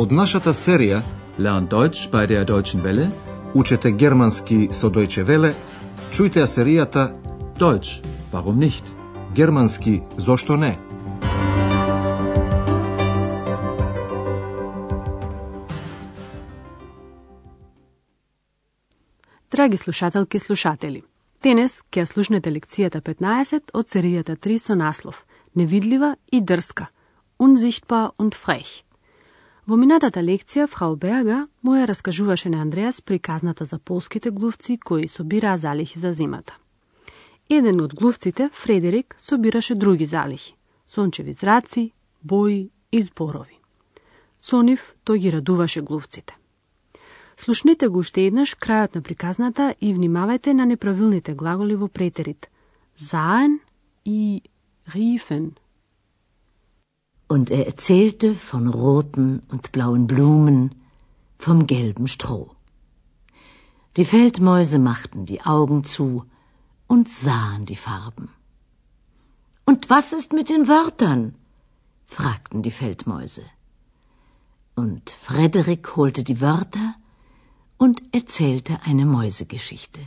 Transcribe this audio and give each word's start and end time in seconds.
Од 0.00 0.12
нашата 0.16 0.54
серија 0.56 1.02
Learn 1.38 1.66
Deutsch 1.68 2.08
bei 2.08 2.26
der 2.26 2.44
Deutschen 2.48 2.80
Welle. 2.80 3.10
Учете 3.54 3.90
германски 3.92 4.68
со 4.72 4.88
Deutsche 4.88 5.22
Веле, 5.28 5.52
чујте 6.12 6.40
ја 6.40 6.46
серијата 6.48 7.02
Deutsch, 7.58 8.00
warum 8.32 8.56
nicht? 8.56 8.84
Германски 9.34 10.00
зошто 10.16 10.56
не? 10.56 10.78
Драги 19.50 19.76
слушателки 19.76 20.36
и 20.36 20.40
слушатели, 20.40 21.02
денес 21.42 21.82
ќе 21.92 22.00
ја 22.00 22.06
слушнете 22.06 22.50
лекцијата 22.50 23.02
15 23.04 23.74
од 23.74 23.86
серијата 23.86 24.36
3 24.36 24.58
со 24.58 24.74
наслов 24.74 25.26
Невидлива 25.54 26.16
и 26.32 26.40
дрска, 26.40 26.88
Unsichtbar 27.38 28.10
und 28.18 28.34
frech. 28.34 28.89
Во 29.66 29.76
минатата 29.76 30.22
лекција, 30.24 30.66
фрау 30.66 30.96
Берга 30.96 31.44
му 31.62 31.76
ја 31.76 31.86
раскажуваше 31.90 32.48
на 32.48 32.62
Андреас 32.62 33.00
приказната 33.00 33.64
за 33.64 33.78
полските 33.78 34.30
глувци 34.30 34.78
кои 34.78 35.08
собираа 35.08 35.58
залихи 35.58 35.98
за 35.98 36.12
зимата. 36.12 36.56
Еден 37.48 37.80
од 37.80 37.94
глувците, 37.94 38.50
Фредерик, 38.52 39.16
собираше 39.18 39.74
други 39.74 40.06
залихи– 40.06 40.54
сончеви 40.86 41.32
зраци, 41.32 41.90
бои 42.22 42.70
и 42.92 43.02
зборови. 43.02 43.58
Со 44.40 44.62
нив 44.62 44.96
тој 45.04 45.18
ги 45.18 45.30
радуваше 45.30 45.82
глувците. 45.82 46.36
Слушнете 47.36 47.88
го 47.88 48.00
уште 48.00 48.26
еднаш 48.26 48.56
крајот 48.56 48.94
на 48.94 49.02
приказната 49.02 49.74
и 49.80 49.92
внимавајте 49.94 50.52
на 50.52 50.64
неправилните 50.66 51.34
глаголи 51.34 51.74
во 51.74 51.88
претерит. 51.88 52.48
Заен 52.96 53.60
и 54.04 54.42
рифен 54.94 55.52
Und 57.34 57.48
er 57.48 57.64
erzählte 57.72 58.34
von 58.34 58.66
roten 58.66 59.42
und 59.52 59.70
blauen 59.70 60.08
Blumen, 60.08 60.74
vom 61.38 61.68
gelben 61.68 62.08
Stroh. 62.08 62.50
Die 63.96 64.04
Feldmäuse 64.04 64.80
machten 64.80 65.26
die 65.26 65.42
Augen 65.42 65.84
zu 65.84 66.24
und 66.88 67.08
sahen 67.08 67.66
die 67.66 67.76
Farben. 67.76 68.30
Und 69.64 69.90
was 69.90 70.12
ist 70.12 70.32
mit 70.32 70.48
den 70.48 70.66
Wörtern? 70.66 71.36
fragten 72.04 72.64
die 72.64 72.72
Feldmäuse. 72.72 73.44
Und 74.74 75.10
Frederik 75.10 75.94
holte 75.94 76.24
die 76.24 76.40
Wörter 76.40 76.96
und 77.78 78.02
erzählte 78.12 78.80
eine 78.82 79.06
Mäusegeschichte. 79.06 80.00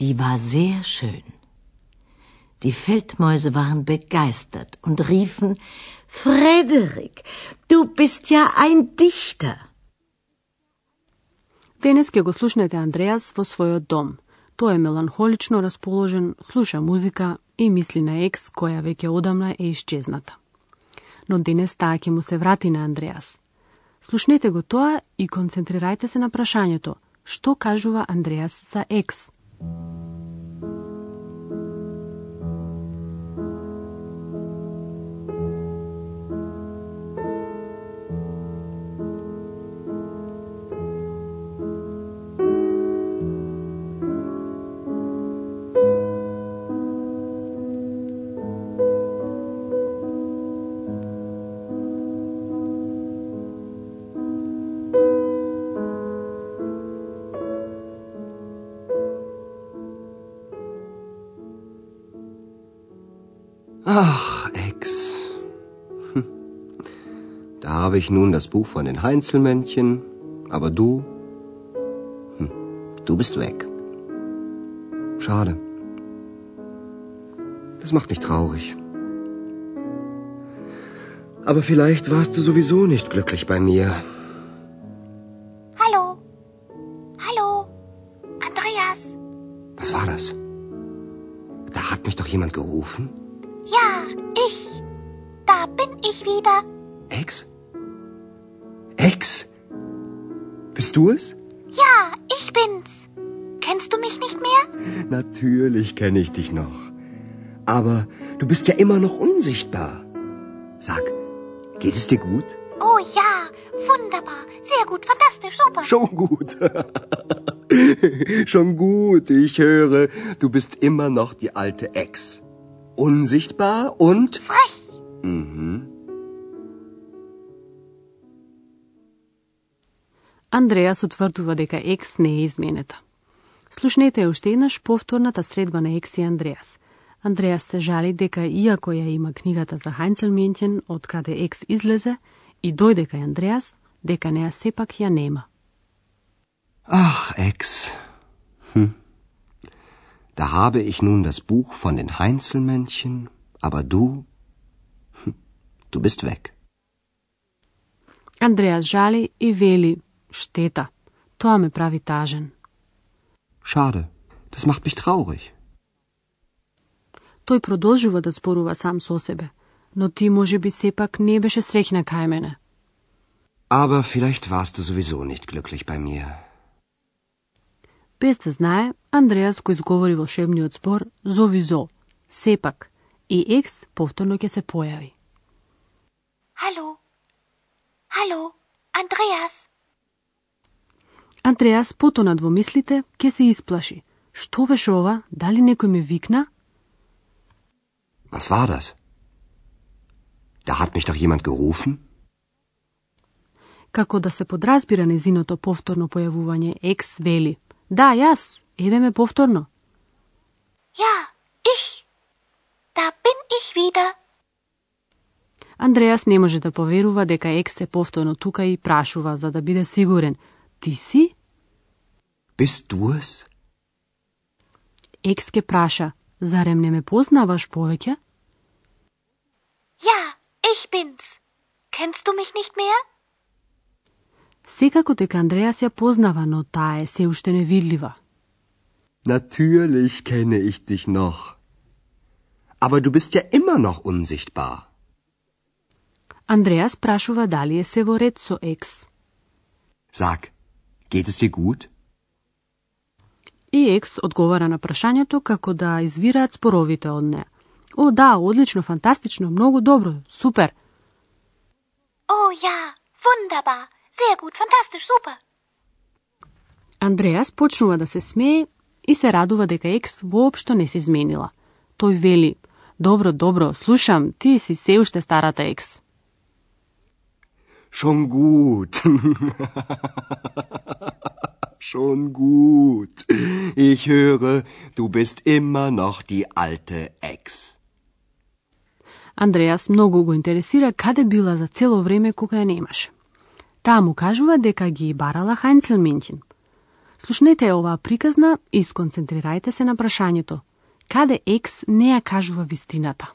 Die 0.00 0.18
war 0.18 0.36
sehr 0.36 0.84
schön. 0.84 1.24
Die 2.64 2.72
Feldmäuse 2.72 3.54
waren 3.54 3.84
begeistert 3.84 4.78
und 4.82 5.08
riefen 5.08 5.58
Frederik, 6.08 7.22
du 7.68 7.84
bist 7.84 8.30
ja 8.30 8.50
ein 8.56 8.96
Dichter. 8.96 9.56
Денес 11.82 12.08
ќе 12.08 12.22
го 12.24 12.32
слушнете 12.32 12.78
Андреас 12.80 13.34
во 13.36 13.44
својот 13.44 13.84
дом. 13.92 14.14
Тој 14.56 14.78
е 14.78 14.78
меланхолично 14.78 15.60
расположен, 15.60 16.34
слуша 16.40 16.80
музика 16.80 17.36
и 17.58 17.68
мисли 17.70 18.00
на 18.00 18.24
екс 18.24 18.48
која 18.48 18.80
веќе 18.80 19.12
одамна 19.12 19.50
е 19.58 19.68
исчезната. 19.74 20.38
Но 21.28 21.38
денес 21.38 21.76
таа 21.76 21.98
ќе 21.98 22.10
му 22.10 22.22
се 22.22 22.38
врати 22.38 22.70
на 22.70 22.84
Андреас. 22.84 23.38
Слушнете 24.00 24.50
го 24.50 24.62
тоа 24.62 25.00
и 25.18 25.28
концентрирајте 25.28 26.06
се 26.06 26.18
на 26.18 26.30
прашањето 26.30 26.96
што 27.24 27.54
кажува 27.54 28.04
Андреас 28.08 28.64
за 28.72 28.84
екс. 28.88 29.28
Ach, 29.60 30.13
habe 67.94 68.00
ich 68.00 68.10
nun 68.10 68.32
das 68.32 68.48
Buch 68.48 68.66
von 68.66 68.86
den 68.86 69.04
Heinzelmännchen, 69.04 70.02
aber 70.50 70.72
du, 70.72 71.04
hm, 72.38 72.50
du 73.04 73.16
bist 73.16 73.38
weg. 73.38 73.68
Schade. 75.20 75.56
Das 77.78 77.92
macht 77.92 78.10
mich 78.10 78.18
traurig. 78.18 78.74
Aber 81.44 81.62
vielleicht 81.62 82.10
warst 82.10 82.36
du 82.36 82.40
sowieso 82.40 82.86
nicht 82.86 83.10
glücklich 83.10 83.46
bei 83.46 83.60
mir. 83.60 83.94
Bist 100.94 101.06
du 101.06 101.10
es? 101.10 101.36
Ja, 101.70 102.12
ich 102.28 102.52
bin's. 102.52 103.08
Kennst 103.60 103.92
du 103.92 103.98
mich 103.98 104.20
nicht 104.20 104.38
mehr? 104.40 105.08
Natürlich 105.10 105.96
kenne 105.96 106.20
ich 106.20 106.30
dich 106.30 106.52
noch. 106.52 106.92
Aber 107.66 108.06
du 108.38 108.46
bist 108.46 108.68
ja 108.68 108.74
immer 108.74 109.00
noch 109.00 109.18
unsichtbar. 109.18 110.04
Sag, 110.78 111.02
geht 111.80 111.96
es 111.96 112.06
dir 112.06 112.18
gut? 112.18 112.44
Oh 112.78 112.98
ja, 113.12 113.50
wunderbar. 113.88 114.46
Sehr 114.60 114.86
gut, 114.86 115.04
fantastisch, 115.04 115.58
super. 115.58 115.82
Schon 115.82 116.14
gut. 116.14 116.58
Schon 118.48 118.76
gut, 118.76 119.30
ich 119.30 119.58
höre, 119.58 120.06
du 120.38 120.48
bist 120.48 120.76
immer 120.76 121.10
noch 121.10 121.34
die 121.34 121.56
alte 121.56 121.96
Ex. 121.96 122.40
Unsichtbar 122.94 124.00
und... 124.00 124.36
Frech. 124.36 125.00
Mhm. 125.22 125.93
Андреас 130.54 131.02
утврдува 131.02 131.54
дека 131.54 131.82
екс 131.84 132.22
не 132.22 132.28
е 132.28 132.44
изменета. 132.44 133.02
Слушнете 133.70 134.26
уште 134.26 134.50
еднаш 134.50 134.82
повторната 134.82 135.42
средба 135.42 135.80
на 135.80 135.96
екс 135.96 136.20
и 136.20 136.24
Андреас. 136.24 136.78
Андреас 137.22 137.62
се 137.62 137.80
жали 137.80 138.12
дека 138.12 138.46
иако 138.46 138.90
ја 138.90 139.08
има 139.08 139.32
книгата 139.32 139.76
за 139.76 139.90
Хайнцелментјен 139.90 140.80
од 140.88 141.06
каде 141.06 141.34
екс 141.44 141.66
излезе 141.68 142.16
и 142.62 142.70
дојде 142.70 143.06
кај 143.10 143.24
Андреас, 143.24 143.74
дека 144.04 144.30
неа 144.30 144.52
сепак 144.52 144.94
ја 145.02 145.10
нема. 145.10 145.42
Ach, 146.86 147.32
Ex. 147.36 147.90
Hm. 148.74 148.94
Da 150.36 150.52
habe 150.52 150.80
ich 150.82 151.02
nun 151.02 151.22
das 151.24 151.40
Buch 151.40 151.74
von 151.74 151.96
den 151.96 152.18
Heinzelmännchen, 152.18 153.28
aber 153.60 153.82
du, 153.82 154.24
hm, 155.24 155.34
du 155.90 156.00
bist 156.00 156.22
weg. 156.22 156.54
Андреас 158.40 158.84
жали 158.86 159.30
и 159.40 159.52
вели, 159.52 159.98
штета, 160.34 160.88
тоа 161.38 161.58
ме 161.58 161.70
прави 161.70 162.00
тажен. 162.00 162.50
Schade, 163.64 164.02
das 164.52 164.66
macht 164.66 164.84
mich 164.84 164.96
traurig. 165.02 165.42
Тој 167.46 167.60
продолжува 167.60 168.20
да 168.20 168.30
зборува 168.30 168.74
сам 168.74 169.00
со 169.00 169.18
себе, 169.18 169.50
но 169.96 170.08
ти 170.08 170.30
може 170.30 170.58
би 170.58 170.70
сепак 170.70 171.18
не 171.18 171.40
беше 171.40 171.60
среќна 171.62 172.04
кај 172.04 172.26
мене. 172.26 172.56
Aber 173.70 174.02
vielleicht 174.02 174.48
warst 174.50 174.76
du 174.76 174.82
sowieso 174.82 175.24
nicht 175.24 175.46
glücklich 175.46 175.84
bei 175.84 175.98
mir. 175.98 176.26
Без 178.20 178.38
да 178.38 178.50
знае, 178.50 178.92
Андреас 179.10 179.60
го 179.62 179.72
изговори 179.72 180.14
волшебниот 180.14 180.74
збор 180.74 181.06
зови 181.24 181.62
зо, 181.62 181.88
сепак, 182.30 182.90
и 183.28 183.44
екс 183.58 183.86
повторно 183.94 184.38
ќе 184.38 184.48
се 184.48 184.62
појави. 184.62 185.12
Hallo? 186.62 186.96
Hallo? 188.16 188.52
Andreas? 188.92 189.73
Андреас 191.44 191.92
потонат 191.92 192.40
во 192.40 192.48
мислите 192.50 193.02
ќе 193.20 193.30
се 193.30 193.44
исплаши. 193.52 194.02
Што 194.32 194.64
беше 194.66 194.92
ова? 194.96 195.18
Дали 195.30 195.60
некој 195.60 195.90
ме 195.92 196.00
викна? 196.00 196.46
Was 198.32 198.48
war 198.48 198.66
das? 198.66 198.94
Da 200.64 200.80
hat 200.80 200.94
mich 200.94 201.04
doch 201.04 201.20
jemand 201.20 201.42
gerufen? 201.44 201.98
Како 203.92 204.20
да 204.20 204.30
се 204.30 204.44
подразбира 204.44 205.06
незиното 205.06 205.56
повторно 205.56 206.08
појавување, 206.08 206.78
екс 206.82 207.20
вели. 207.20 207.56
Да, 207.90 208.14
јас, 208.16 208.58
еве 208.78 208.98
ме 208.98 209.12
повторно. 209.12 209.66
Ja, 210.98 211.14
ich. 211.74 212.04
Da 212.96 213.12
bin 213.22 213.38
ich 213.58 213.68
wieder. 213.76 214.14
Андреас 215.76 216.26
не 216.26 216.38
може 216.38 216.60
да 216.60 216.72
поверува 216.72 217.26
дека 217.26 217.48
екс 217.48 217.80
е 217.84 217.86
повторно 217.86 218.34
тука 218.34 218.64
и 218.64 218.76
прашува 218.76 219.36
за 219.36 219.50
да 219.50 219.62
биде 219.62 219.84
сигурен. 219.84 220.36
Ти 220.84 220.94
си? 220.94 221.34
Bist 222.58 222.88
du 222.88 223.18
es? 223.18 223.46
Екс 225.22 225.50
ке 225.50 225.62
праша, 225.62 226.12
зарем 226.40 226.80
не 226.84 226.90
ме 226.90 227.00
познаваш 227.02 227.64
повеќе? 227.74 228.16
Ja, 230.08 230.20
ich 230.72 230.82
bin's. 230.92 231.26
Kennst 231.96 232.22
du 232.26 232.32
mich 232.40 232.52
nicht 232.58 232.76
mehr? 232.80 232.98
Секако 234.66 235.14
дека 235.14 235.38
Андреас 235.38 235.80
ја 235.82 235.88
познава, 235.88 236.44
но 236.46 236.64
таа 236.64 237.00
е 237.02 237.06
се 237.06 237.26
уште 237.26 237.52
невидлива. 237.52 238.12
Natürlich 239.26 240.22
kenne 240.22 240.58
ich 240.70 240.84
dich 240.84 241.04
noch. 241.08 241.40
Aber 242.80 243.00
du 243.00 243.10
bist 243.10 243.34
ja 243.34 243.42
immer 243.58 243.78
noch 243.78 244.04
unsichtbar. 244.04 244.76
Андреас 246.46 246.96
прашува 246.96 247.46
дали 247.46 247.78
е 247.78 247.84
се 247.84 248.04
во 248.04 248.20
ред 248.20 248.38
со 248.38 248.58
екс. 248.62 249.08
Sag, 250.12 250.53
geht 251.14 251.28
es 251.28 251.36
dir 251.38 251.50
gut? 251.50 251.88
И 253.72 253.96
екс 253.96 254.18
одговара 254.22 254.68
на 254.68 254.78
прашањето 254.78 255.40
како 255.40 255.72
да 255.72 256.00
извираат 256.00 256.52
споровите 256.52 257.10
од 257.10 257.24
неа. 257.24 257.46
О, 257.96 258.10
да, 258.10 258.36
одлично, 258.38 258.82
фантастично, 258.82 259.50
многу 259.50 259.80
добро, 259.80 260.12
супер. 260.28 260.70
Oh 262.28 262.50
ja, 262.66 262.78
wunderbar. 263.24 263.82
Sehr 264.20 264.34
gut, 264.42 264.54
fantastisch, 264.62 265.06
super. 265.12 265.34
Андреас 267.00 267.52
почнува 267.52 267.98
да 267.98 268.06
се 268.06 268.20
смее 268.20 268.66
и 269.08 269.14
се 269.14 269.32
радува 269.32 269.66
дека 269.66 269.88
екс 269.88 270.20
воопшто 270.24 270.74
не 270.74 270.86
се 270.86 270.98
изменила. 270.98 271.50
Тој 271.98 272.14
вели, 272.22 272.56
добро, 273.00 273.32
добро, 273.32 273.74
слушам, 273.74 274.32
ти 274.38 274.58
си 274.58 274.74
се 274.74 274.98
уште 274.98 275.20
старата 275.20 275.62
екс. 275.64 276.03
Schon 277.98 278.28
gut. 278.28 278.94
Schon 281.78 282.32
gut. 282.32 283.16
Ich 283.76 284.08
höre, 284.08 284.64
du 284.96 285.08
bist 285.08 285.36
immer 285.44 285.92
noch 285.92 286.22
die 286.22 286.44
alte 286.56 287.12
Ex. 287.20 287.78
Андреас 289.36 289.88
многу 289.88 290.24
го 290.24 290.34
интересира 290.34 290.92
каде 290.92 291.24
била 291.24 291.56
за 291.56 291.66
цело 291.66 292.02
време 292.02 292.32
кога 292.32 292.56
ја 292.56 292.66
немаше. 292.66 293.10
Таа 293.82 294.00
му 294.00 294.14
кажува 294.14 294.58
дека 294.58 294.90
ги 294.90 295.14
барала 295.14 295.54
Хайнцелминќин. 295.54 296.42
Слушнете 297.18 297.72
оваа 297.72 297.96
приказна 297.96 298.58
и 298.72 298.84
сконцентрирајте 298.84 299.70
се 299.70 299.84
на 299.84 299.94
прашањето. 299.94 300.60
Каде 301.08 301.38
екс 301.46 301.84
не 301.86 302.10
ја 302.10 302.20
кажува 302.22 302.62
вистината? 302.64 303.30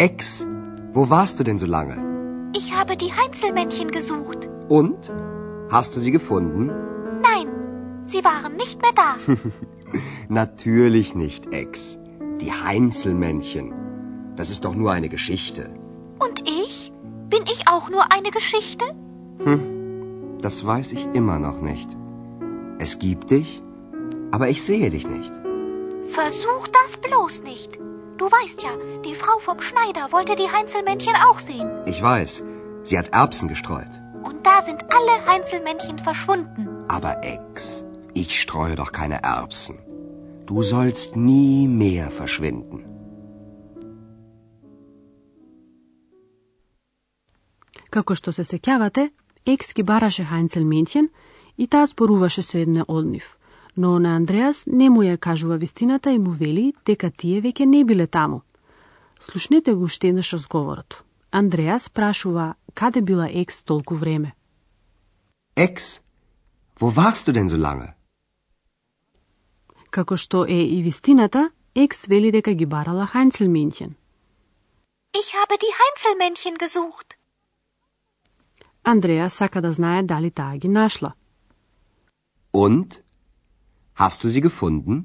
Ex, 0.00 0.46
wo 0.94 1.10
warst 1.10 1.38
du 1.38 1.44
denn 1.44 1.58
so 1.58 1.66
lange? 1.66 2.50
Ich 2.56 2.74
habe 2.74 2.96
die 2.96 3.12
Heinzelmännchen 3.12 3.90
gesucht. 3.90 4.48
Und? 4.70 5.12
Hast 5.68 5.94
du 5.94 6.00
sie 6.00 6.10
gefunden? 6.10 6.68
Nein, 7.20 8.00
sie 8.04 8.24
waren 8.24 8.56
nicht 8.56 8.80
mehr 8.80 8.92
da. 8.96 9.16
Natürlich 10.30 11.14
nicht, 11.14 11.52
Ex. 11.52 11.98
Die 12.40 12.50
Heinzelmännchen. 12.50 13.74
Das 14.36 14.48
ist 14.48 14.64
doch 14.64 14.74
nur 14.74 14.90
eine 14.90 15.10
Geschichte. 15.10 15.68
Und 16.18 16.48
ich? 16.48 16.94
Bin 17.28 17.42
ich 17.42 17.68
auch 17.68 17.90
nur 17.90 18.10
eine 18.10 18.30
Geschichte? 18.30 18.86
Das 20.40 20.64
weiß 20.64 20.92
ich 20.92 21.08
immer 21.12 21.38
noch 21.38 21.60
nicht. 21.60 21.94
Es 22.78 22.98
gibt 22.98 23.30
dich, 23.30 23.62
aber 24.30 24.48
ich 24.48 24.62
sehe 24.62 24.88
dich 24.88 25.06
nicht. 25.06 25.32
Versuch 26.06 26.68
das 26.68 26.96
bloß 26.96 27.42
nicht. 27.42 27.78
Du 28.19 28.25
weißt 28.25 28.63
ja, 28.63 28.73
die 29.05 29.15
Frau 29.15 29.37
vom 29.39 29.59
Schneider 29.61 30.11
wollte 30.11 30.35
die 30.35 30.51
Heinzelmännchen 30.51 31.15
auch 31.27 31.39
sehen. 31.39 31.69
Ich 31.85 32.01
weiß, 32.01 32.43
sie 32.83 32.97
hat 32.97 33.09
Erbsen 33.13 33.47
gestreut. 33.47 33.93
Und 34.23 34.45
da 34.45 34.61
sind 34.61 34.81
alle 34.97 35.15
Heinzelmännchen 35.25 35.99
verschwunden. 35.99 36.67
Aber 36.87 37.23
Ex, 37.23 37.83
ich 38.13 38.39
streue 38.39 38.75
doch 38.75 38.91
keine 38.91 39.21
Erbsen. 39.23 39.77
Du 40.45 40.61
sollst 40.61 41.15
nie 41.15 41.67
mehr 41.67 42.11
verschwinden. 42.11 42.85
Како 47.95 48.15
што 48.19 48.33
се 48.35 48.43
сеќавате, 48.43 49.07
екс 49.47 49.71
ги 49.73 49.83
бараше 49.83 50.25
Хайнцел 50.27 50.65
Ментјен 50.67 51.07
и 51.57 51.67
таа 51.67 51.87
зборуваше 51.87 52.43
со 52.43 52.57
едне 52.59 52.83
од 52.87 53.05
нив. 53.07 53.37
Но 53.80 53.98
на 53.98 54.16
Андреас 54.16 54.66
не 54.66 54.90
му 54.90 55.00
ја 55.00 55.16
кажува 55.16 55.56
вистината 55.56 56.12
и 56.12 56.18
му 56.18 56.30
вели 56.36 56.74
дека 56.84 57.08
тие 57.10 57.40
веќе 57.40 57.64
не 57.64 57.80
биле 57.84 58.06
таму. 58.06 58.42
Слушнете 59.20 59.72
го 59.74 59.88
уште 59.88 60.08
еднаш 60.08 60.32
разговорот. 60.32 61.04
Андреас 61.30 61.88
прашува 61.88 62.54
каде 62.74 63.00
била 63.00 63.28
екс 63.32 63.64
толку 63.64 63.94
време. 63.94 64.34
Ex, 65.56 66.02
wo 66.80 66.92
warst 66.92 67.24
du 67.26 67.32
denn 67.32 67.48
so 67.48 67.56
lange? 67.56 67.88
Како 69.90 70.16
што 70.16 70.44
е 70.44 70.60
и 70.76 70.82
вистината, 70.82 71.50
екс 71.74 72.06
вели 72.06 72.30
дека 72.30 72.52
ги 72.52 72.66
барала 72.66 73.06
Хайнцел 73.06 73.48
Ментјен. 73.48 73.92
Ich 75.20 75.28
habe 75.38 75.56
die 75.56 75.74
Heinzelmännchen 75.80 76.56
gesucht. 76.58 77.16
Андреа 78.84 79.30
сака 79.30 79.60
да 79.60 79.72
знае 79.72 80.02
дали 80.02 80.30
таа 80.30 80.56
ги 80.56 80.68
нашла. 80.68 81.14
Und? 82.52 83.00
Hast 84.00 84.24
du 84.24 84.28
sie 84.28 84.40
gefunden? 84.40 85.04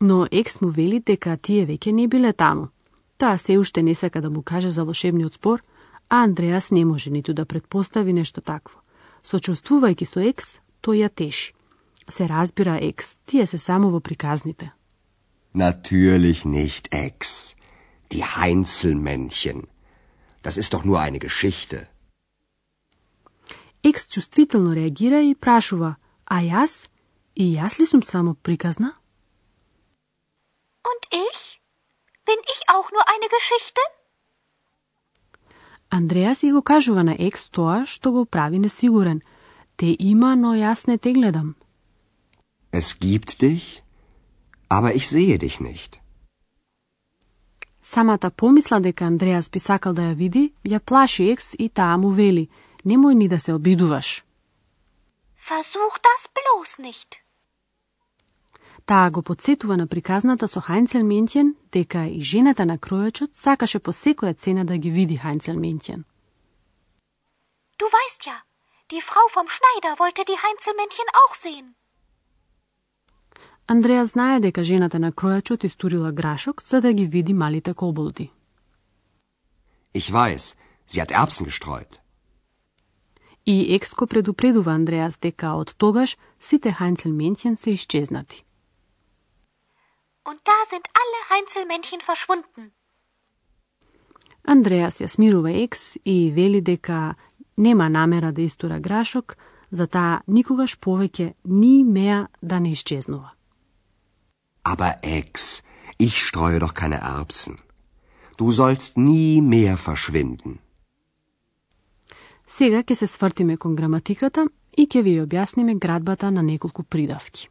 Но 0.00 0.26
екс 0.30 0.60
му 0.60 0.68
вели 0.70 1.00
дека 1.00 1.36
тие 1.36 1.66
веќе 1.66 1.92
не 1.92 2.08
биле 2.08 2.32
таму. 2.32 2.68
Таа 3.18 3.38
се 3.38 3.58
уште 3.58 3.82
не 3.82 3.94
сака 3.94 4.20
да 4.20 4.30
му 4.30 4.42
каже 4.42 4.70
за 4.70 4.84
волшебниот 4.84 5.32
спор, 5.32 5.62
а 6.08 6.22
Андреас 6.24 6.70
не 6.70 6.84
може 6.84 7.10
ниту 7.10 7.34
да 7.34 7.44
предпостави 7.44 8.12
нешто 8.12 8.40
такво. 8.40 8.80
Сочувствувајќи 9.24 10.04
со 10.04 10.20
екс, 10.20 10.60
тој 10.82 11.04
ја 11.04 11.08
теши. 11.14 11.52
Се 12.08 12.28
разбира 12.28 12.78
екс, 12.80 13.18
тие 13.26 13.46
се 13.46 13.58
само 13.58 13.90
во 13.90 14.00
приказните. 14.00 14.72
Natürlich 15.54 16.44
nicht, 16.44 16.88
Ex. 16.90 17.54
Die 18.10 18.24
Heinzelmännchen. 18.24 19.66
Das 20.42 20.56
ist 20.56 20.72
doch 20.72 20.84
nur 20.84 20.98
eine 21.00 21.18
Geschichte. 21.18 21.86
Екс 23.82 24.06
чувствително 24.06 24.72
реагира 24.74 25.20
и 25.20 25.34
прашува, 25.34 25.96
а 26.24 26.40
јас? 26.40 26.91
И 27.34 27.56
јас 27.56 27.78
ли 27.80 27.86
сум 27.86 28.02
само 28.02 28.34
приказна? 28.34 28.92
Und 30.90 31.02
ich? 31.10 31.60
Bin 32.26 32.40
ich 32.52 32.60
auch 32.68 32.88
nur 32.92 33.04
eine 33.08 33.28
Geschichte? 33.36 33.80
Андреас 35.90 36.42
и 36.42 36.52
го 36.52 36.62
кажува 36.62 37.02
на 37.04 37.16
екс 37.18 37.48
тоа 37.48 37.84
што 37.86 38.12
го 38.12 38.24
прави 38.24 38.58
несигурен. 38.58 39.20
Те 39.76 39.96
има, 39.98 40.36
но 40.36 40.54
јас 40.54 40.88
не 40.88 40.98
те 40.98 41.12
гледам. 41.12 41.54
Es 42.72 42.98
gibt 42.98 43.40
dich, 43.40 43.82
aber 44.68 44.92
ich 44.94 45.08
sehe 45.08 45.38
dich 45.38 45.60
nicht. 45.60 46.00
Самата 47.82 48.30
помисла 48.30 48.80
дека 48.80 49.04
Андреас 49.04 49.48
би 49.50 49.58
сакал 49.58 49.92
да 49.92 50.02
ја 50.02 50.14
види, 50.14 50.52
ја 50.64 50.80
плаши 50.80 51.30
екс 51.32 51.54
и 51.58 51.68
таа 51.68 51.96
му 51.96 52.10
вели, 52.10 52.48
немој 52.84 53.14
ни 53.14 53.28
да 53.28 53.40
се 53.40 53.52
обидуваш. 53.52 54.24
Versuch 55.48 55.96
das 56.06 56.22
bloß 56.36 56.78
nicht. 56.78 57.21
Таа 58.86 59.10
го 59.10 59.22
подсетува 59.22 59.76
на 59.76 59.86
приказната 59.86 60.48
со 60.48 60.60
Хайнцел 60.60 61.02
Ментјен 61.02 61.54
дека 61.72 62.06
и 62.06 62.20
жената 62.20 62.66
на 62.66 62.78
кројачот 62.78 63.30
сакаше 63.34 63.78
по 63.78 63.92
секоја 63.92 64.36
цена 64.36 64.64
да 64.64 64.76
ги 64.76 64.90
види 64.90 65.16
Хайнцел 65.16 65.56
Ментјен. 65.56 66.02
Du 67.78 67.86
weißt 67.98 68.26
ja, 68.26 68.36
die 68.92 69.00
Frau 69.00 69.26
vom 69.36 69.48
Schneider 69.48 69.92
wollte 69.98 70.22
die 70.30 70.38
Heinzelmännchen 70.44 71.08
auch 71.22 71.34
sehen. 71.34 71.74
Андреа 73.66 74.06
знае 74.06 74.40
дека 74.40 74.62
жената 74.64 74.98
на 74.98 75.10
кројачот 75.12 75.64
истурила 75.64 76.12
грашок 76.12 76.62
за 76.62 76.80
да 76.80 76.92
ги 76.92 77.06
види 77.06 77.32
малите 77.32 77.74
коболди. 77.74 78.30
Ich 79.94 80.12
weiß, 80.12 80.54
sie 80.86 81.00
hat 81.00 81.10
Erbsen 81.10 81.46
gestreut. 81.46 81.98
И 83.46 83.74
екс 83.74 83.94
го 83.94 84.06
предупредува 84.06 84.70
Андреас 84.72 85.18
дека 85.18 85.54
од 85.54 85.74
тогаш 85.76 86.16
сите 86.40 86.72
Хайнцел 86.72 87.12
Ментјен 87.12 87.54
се 87.56 87.70
исчезнати. 87.70 88.44
Und 90.24 90.38
da 90.44 90.58
sind 90.70 90.86
alle 91.00 91.20
Heinzelmännchen 91.30 92.00
verschwunden. 92.10 92.70
Андреас 94.44 95.00
ја 95.00 95.08
смирува 95.08 95.50
екс 95.50 95.96
и 96.04 96.30
вели 96.30 96.60
дека 96.60 97.14
нема 97.56 97.88
намера 97.88 98.32
да 98.32 98.42
истура 98.42 98.80
грашок, 98.80 99.36
за 99.70 99.86
таа 99.86 100.22
никогаш 100.26 100.78
повеќе 100.78 101.34
ни 101.44 101.84
меа 101.84 102.28
да 102.42 102.60
не 102.60 102.72
исчезнува. 102.72 103.30
Aber 104.64 104.94
Ex, 105.02 105.62
ich 105.98 106.16
streue 106.28 106.58
doch 106.58 106.74
keine 106.74 107.00
Erbsen. 107.02 107.58
Du 108.38 108.50
sollst 108.50 108.96
nie 108.96 109.40
mehr 109.40 109.76
verschwinden. 109.76 110.58
Сега 112.46 112.82
ќе 112.82 112.94
се 112.94 113.06
свртиме 113.06 113.56
кон 113.56 113.76
граматиката 113.76 114.46
и 114.76 114.86
ќе 114.86 115.02
ви 115.02 115.16
ја 115.16 115.26
објасниме 115.26 115.78
градбата 115.78 116.30
на 116.30 116.42
неколку 116.42 116.82
придавки. 116.82 117.48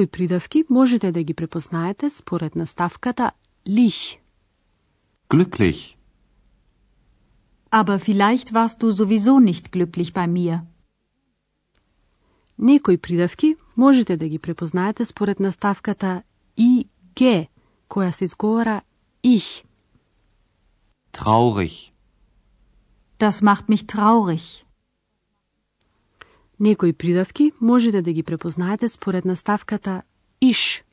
Некои 0.00 0.10
придавки 0.10 0.64
можете 0.70 1.12
да 1.12 1.22
ги 1.22 1.34
препознаете 1.34 2.10
според 2.10 2.56
наставката 2.56 3.32
lich. 3.68 4.18
Glücklich. 5.28 5.96
Aber 7.70 7.98
vielleicht 7.98 8.52
warst 8.52 8.78
du 8.82 8.92
sowieso 8.92 9.40
nicht 9.40 9.70
glücklich 9.70 10.12
bei 10.12 10.26
mir. 10.26 10.60
Некои 12.58 12.96
придавки 12.96 13.56
можете 13.76 14.16
да 14.16 14.28
ги 14.28 14.38
препознаете 14.38 15.04
според 15.04 15.40
наставката 15.40 16.22
ig, 16.56 17.48
која 17.88 18.10
се 18.10 18.24
изговара 18.24 18.80
ich. 19.22 19.64
Traurig. 21.12 21.92
Das 23.18 23.42
macht 23.42 23.68
mich 23.68 23.86
traurig. 23.86 24.64
Некои 26.60 26.92
придавки 26.92 27.52
можете 27.60 28.02
да 28.02 28.12
ги 28.12 28.22
препознаете 28.22 28.88
според 28.88 29.24
наставката 29.24 30.02
иш. 30.40 30.84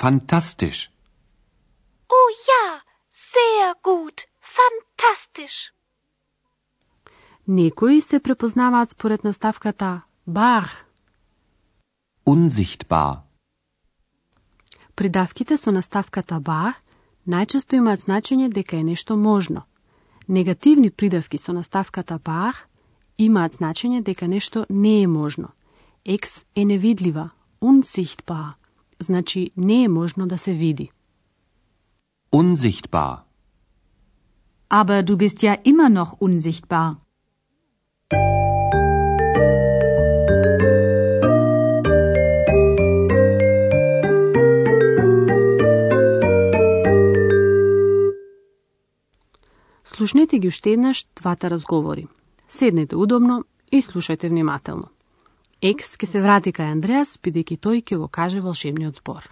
Fantastisch. 0.00 0.90
Oh 2.08 2.30
ja, 2.50 2.82
sehr 3.12 3.74
gut. 3.82 4.16
Fantastisch. 4.58 5.72
Некои 7.48 8.00
се 8.02 8.20
препознаваат 8.20 8.88
според 8.88 9.24
наставката 9.24 10.00
бар. 10.26 10.84
Unsichtbar. 12.26 13.16
Придавките 14.96 15.56
со 15.56 15.70
наставката 15.72 16.40
бар 16.40 16.74
најчесто 17.28 17.76
имаат 17.76 18.00
значење 18.00 18.48
дека 18.48 18.76
е 18.76 18.82
нешто 18.82 19.16
можно. 19.16 19.62
Негативни 20.28 20.90
придавки 20.90 21.38
со 21.38 21.52
наставката 21.52 22.18
бар 22.18 22.56
имаат 23.18 23.52
значење 23.52 24.02
дека 24.02 24.28
нешто 24.28 24.66
не 24.70 25.02
е 25.02 25.06
можно. 25.06 25.48
Екс 26.04 26.44
е 26.56 26.64
невидлива, 26.64 27.30
unsichtbar, 27.60 28.54
значи 29.00 29.50
не 29.56 29.84
е 29.84 29.88
можно 29.88 30.26
да 30.26 30.38
се 30.38 30.52
види. 30.52 30.90
Unsichtbar. 32.32 33.24
Aber 34.68 35.02
du 35.02 35.16
bist 35.16 35.42
ja 35.42 35.54
immer 35.64 35.88
noch 35.88 36.20
unsichtbar. 36.20 36.96
Слушнете 49.84 50.38
ги 50.38 50.48
уште 50.48 50.70
еднаш 50.70 51.06
двата 51.16 51.50
разговори. 51.50 52.06
Седнете 52.54 52.94
удобно 52.96 53.42
и 53.72 53.82
слушајте 53.82 54.28
внимателно. 54.30 54.86
Екс 55.58 55.96
ќе 55.98 56.06
се 56.06 56.20
врати 56.22 56.52
кај 56.54 56.70
Андреас, 56.76 57.16
бидејќи 57.18 57.56
тој 57.58 57.80
ќе 57.82 57.96
го 57.98 58.06
каже 58.06 58.42
волшебниот 58.44 59.00
збор. 59.00 59.26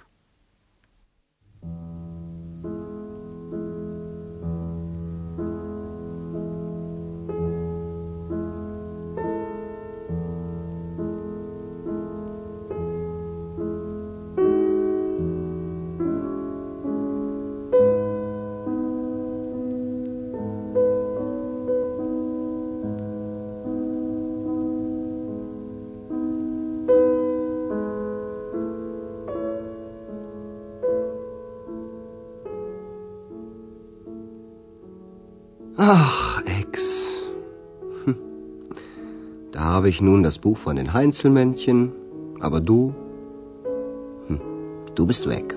Ach, 35.95 36.43
Ex. 36.47 37.29
Da 39.51 39.61
habe 39.61 39.91
ich 39.91 40.01
nun 40.01 40.23
das 40.23 40.39
Buch 40.39 40.57
von 40.57 40.77
den 40.77 40.95
Heinzelmännchen, 40.95 41.93
aber 42.41 42.63
du, 42.63 42.95
hm, 44.27 44.41
du 44.95 45.05
bist 45.05 45.29
weg. 45.29 45.55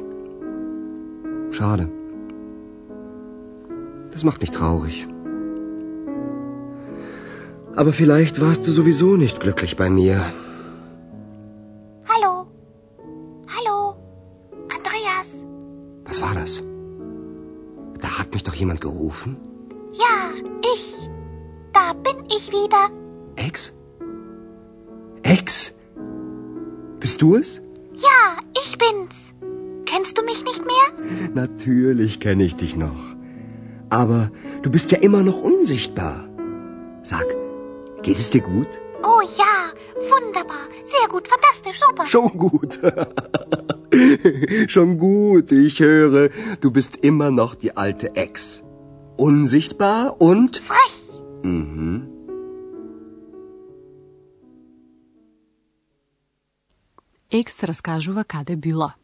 Schade. 1.51 1.88
Das 4.12 4.25
macht 4.25 4.42
mich 4.42 4.51
traurig. 4.51 5.08
Aber 7.77 7.94
vielleicht 7.94 8.42
warst 8.42 8.68
du 8.68 8.72
sowieso 8.72 9.15
nicht 9.15 9.39
glücklich 9.39 9.77
bei 9.77 9.89
mir. 9.89 10.18
Hallo. 12.10 12.48
Hallo. 13.56 13.96
Andreas. 14.68 15.46
Was 16.04 16.22
war 16.22 16.34
das? 16.34 16.62
Da 18.01 18.20
hat 18.20 18.34
mich 18.34 18.44
doch 18.44 18.54
jemand 18.54 18.82
gerufen. 18.82 19.38
Ich. 20.74 21.10
Da 21.74 21.93
bin 21.93 22.25
ich 22.27 22.51
wieder. 22.51 22.89
Ex? 23.36 23.75
Ex? 25.24 25.74
Bist 27.00 27.22
du 27.22 27.36
es? 27.36 27.62
Ja, 27.95 28.38
ich 28.63 28.77
bin's. 28.77 29.34
Kennst 29.86 30.17
du 30.17 30.24
mich 30.24 30.43
nicht 30.43 30.63
mehr? 30.65 31.29
Natürlich 31.34 32.19
kenne 32.19 32.43
ich 32.43 32.55
dich 32.55 32.75
noch. 32.75 33.15
Aber 33.89 34.31
du 34.63 34.72
bist 34.72 34.91
ja 34.91 34.98
immer 35.00 35.22
noch 35.22 35.41
unsichtbar. 35.41 36.27
Sag, 37.03 37.25
geht 38.01 38.17
es 38.17 38.29
dir 38.31 38.41
gut? 38.41 38.67
Oh 39.03 39.22
ja, 39.38 39.72
wunderbar. 40.10 40.67
Sehr 40.84 41.07
gut, 41.07 41.27
fantastisch, 41.27 41.79
super. 41.79 42.07
Schon 42.07 42.38
gut. 42.38 42.79
Schon 44.67 44.98
gut, 44.98 45.51
ich 45.51 45.79
höre, 45.79 46.29
du 46.60 46.72
bist 46.72 46.98
immer 46.98 47.31
noch 47.31 47.55
die 47.55 47.77
alte 47.77 48.15
Ex 48.15 48.64
Unsichtbar 49.16 50.21
und... 50.21 50.57
Frech. 50.59 50.97
Mhm. 51.42 52.09
Екс 57.30 57.62
раскажува 57.62 58.25
каде 58.25 58.57
била. 58.57 58.95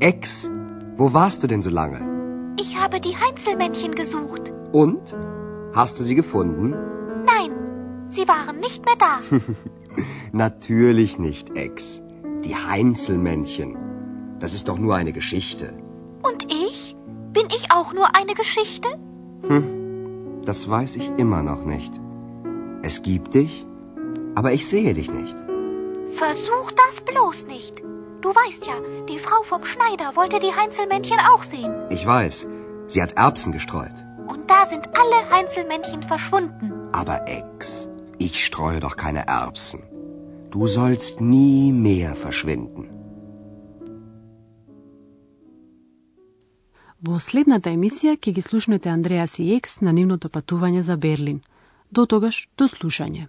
Ex, 0.00 0.50
wo 0.96 1.12
warst 1.14 1.44
du 1.44 1.46
denn 1.46 1.62
so 1.62 1.70
lange? 1.70 2.00
Ich 2.58 2.76
habe 2.80 2.98
die 3.00 3.16
Heinzelmännchen 3.16 3.94
gesucht. 3.94 4.52
Und? 4.72 5.14
Hast 5.72 6.00
du 6.00 6.02
sie 6.02 6.16
gefunden? 6.16 6.74
Nein, 7.24 7.52
sie 8.08 8.26
waren 8.26 8.58
nicht 8.58 8.84
mehr 8.84 8.96
da. 8.98 9.20
Natürlich 10.32 11.18
nicht, 11.20 11.56
Ex. 11.56 12.02
Die 12.44 12.56
Heinzelmännchen. 12.56 13.76
Das 14.39 14.53
ist 14.53 14.67
doch 14.69 14.77
nur 14.77 14.95
eine 14.95 15.13
Geschichte. 15.13 15.73
Und 16.21 16.51
ich? 16.51 16.95
Bin 17.33 17.47
ich 17.55 17.71
auch 17.71 17.93
nur 17.93 18.15
eine 18.15 18.33
Geschichte? 18.33 18.87
Das 20.43 20.69
weiß 20.69 20.95
ich 20.95 21.11
immer 21.17 21.43
noch 21.43 21.63
nicht. 21.63 21.99
Es 22.81 23.01
gibt 23.01 23.33
dich, 23.33 23.65
aber 24.35 24.53
ich 24.53 24.67
sehe 24.67 24.93
dich 24.93 25.11
nicht. 25.11 25.35
Versuch 26.11 26.71
das 26.71 27.01
bloß 27.01 27.47
nicht. 27.47 27.83
Du 28.21 28.29
weißt 28.29 28.65
ja, 28.65 28.73
die 29.07 29.19
Frau 29.19 29.43
vom 29.43 29.63
Schneider 29.63 30.15
wollte 30.15 30.39
die 30.39 30.53
Heinzelmännchen 30.53 31.19
auch 31.31 31.43
sehen. 31.43 31.73
Ich 31.89 32.05
weiß, 32.05 32.47
sie 32.87 33.01
hat 33.01 33.13
Erbsen 33.13 33.51
gestreut. 33.51 33.93
Und 34.27 34.49
da 34.49 34.65
sind 34.65 34.89
alle 34.97 35.29
Heinzelmännchen 35.31 36.03
verschwunden. 36.03 36.73
Aber 36.91 37.27
Ex, 37.27 37.87
ich 38.17 38.43
streue 38.43 38.79
doch 38.79 38.95
keine 38.95 39.27
Erbsen. 39.27 39.83
Du 40.49 40.65
sollst 40.65 41.21
nie 41.21 41.71
mehr 41.71 42.15
verschwinden. 42.15 42.89
Во 47.01 47.19
следната 47.21 47.69
емисија 47.69 48.15
ќе 48.17 48.31
ги 48.33 48.41
слушнете 48.41 48.89
Андреас 48.89 49.37
и 49.39 49.53
Екс 49.55 49.85
на 49.85 49.91
нивното 49.93 50.29
патување 50.29 50.79
за 50.81 50.97
Берлин. 50.97 51.41
До 51.91 52.05
тогаш, 52.05 52.47
до 52.57 52.67
слушање. 52.67 53.27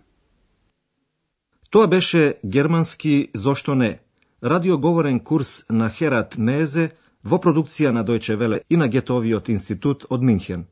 Тоа 1.71 1.87
беше 1.87 2.35
германски 2.45 3.29
Зошто 3.35 3.75
не? 3.75 3.99
Радиоговорен 4.43 5.21
курс 5.21 5.65
на 5.69 5.91
Херат 5.91 6.39
Мезе 6.39 6.91
во 7.25 7.37
продукција 7.37 7.93
на 7.93 8.05
Дојче 8.05 8.37
Веле 8.37 8.61
и 8.71 8.77
на 8.77 8.89
Гетовиот 8.89 9.49
институт 9.49 10.07
од 10.09 10.23
Минхен. 10.23 10.65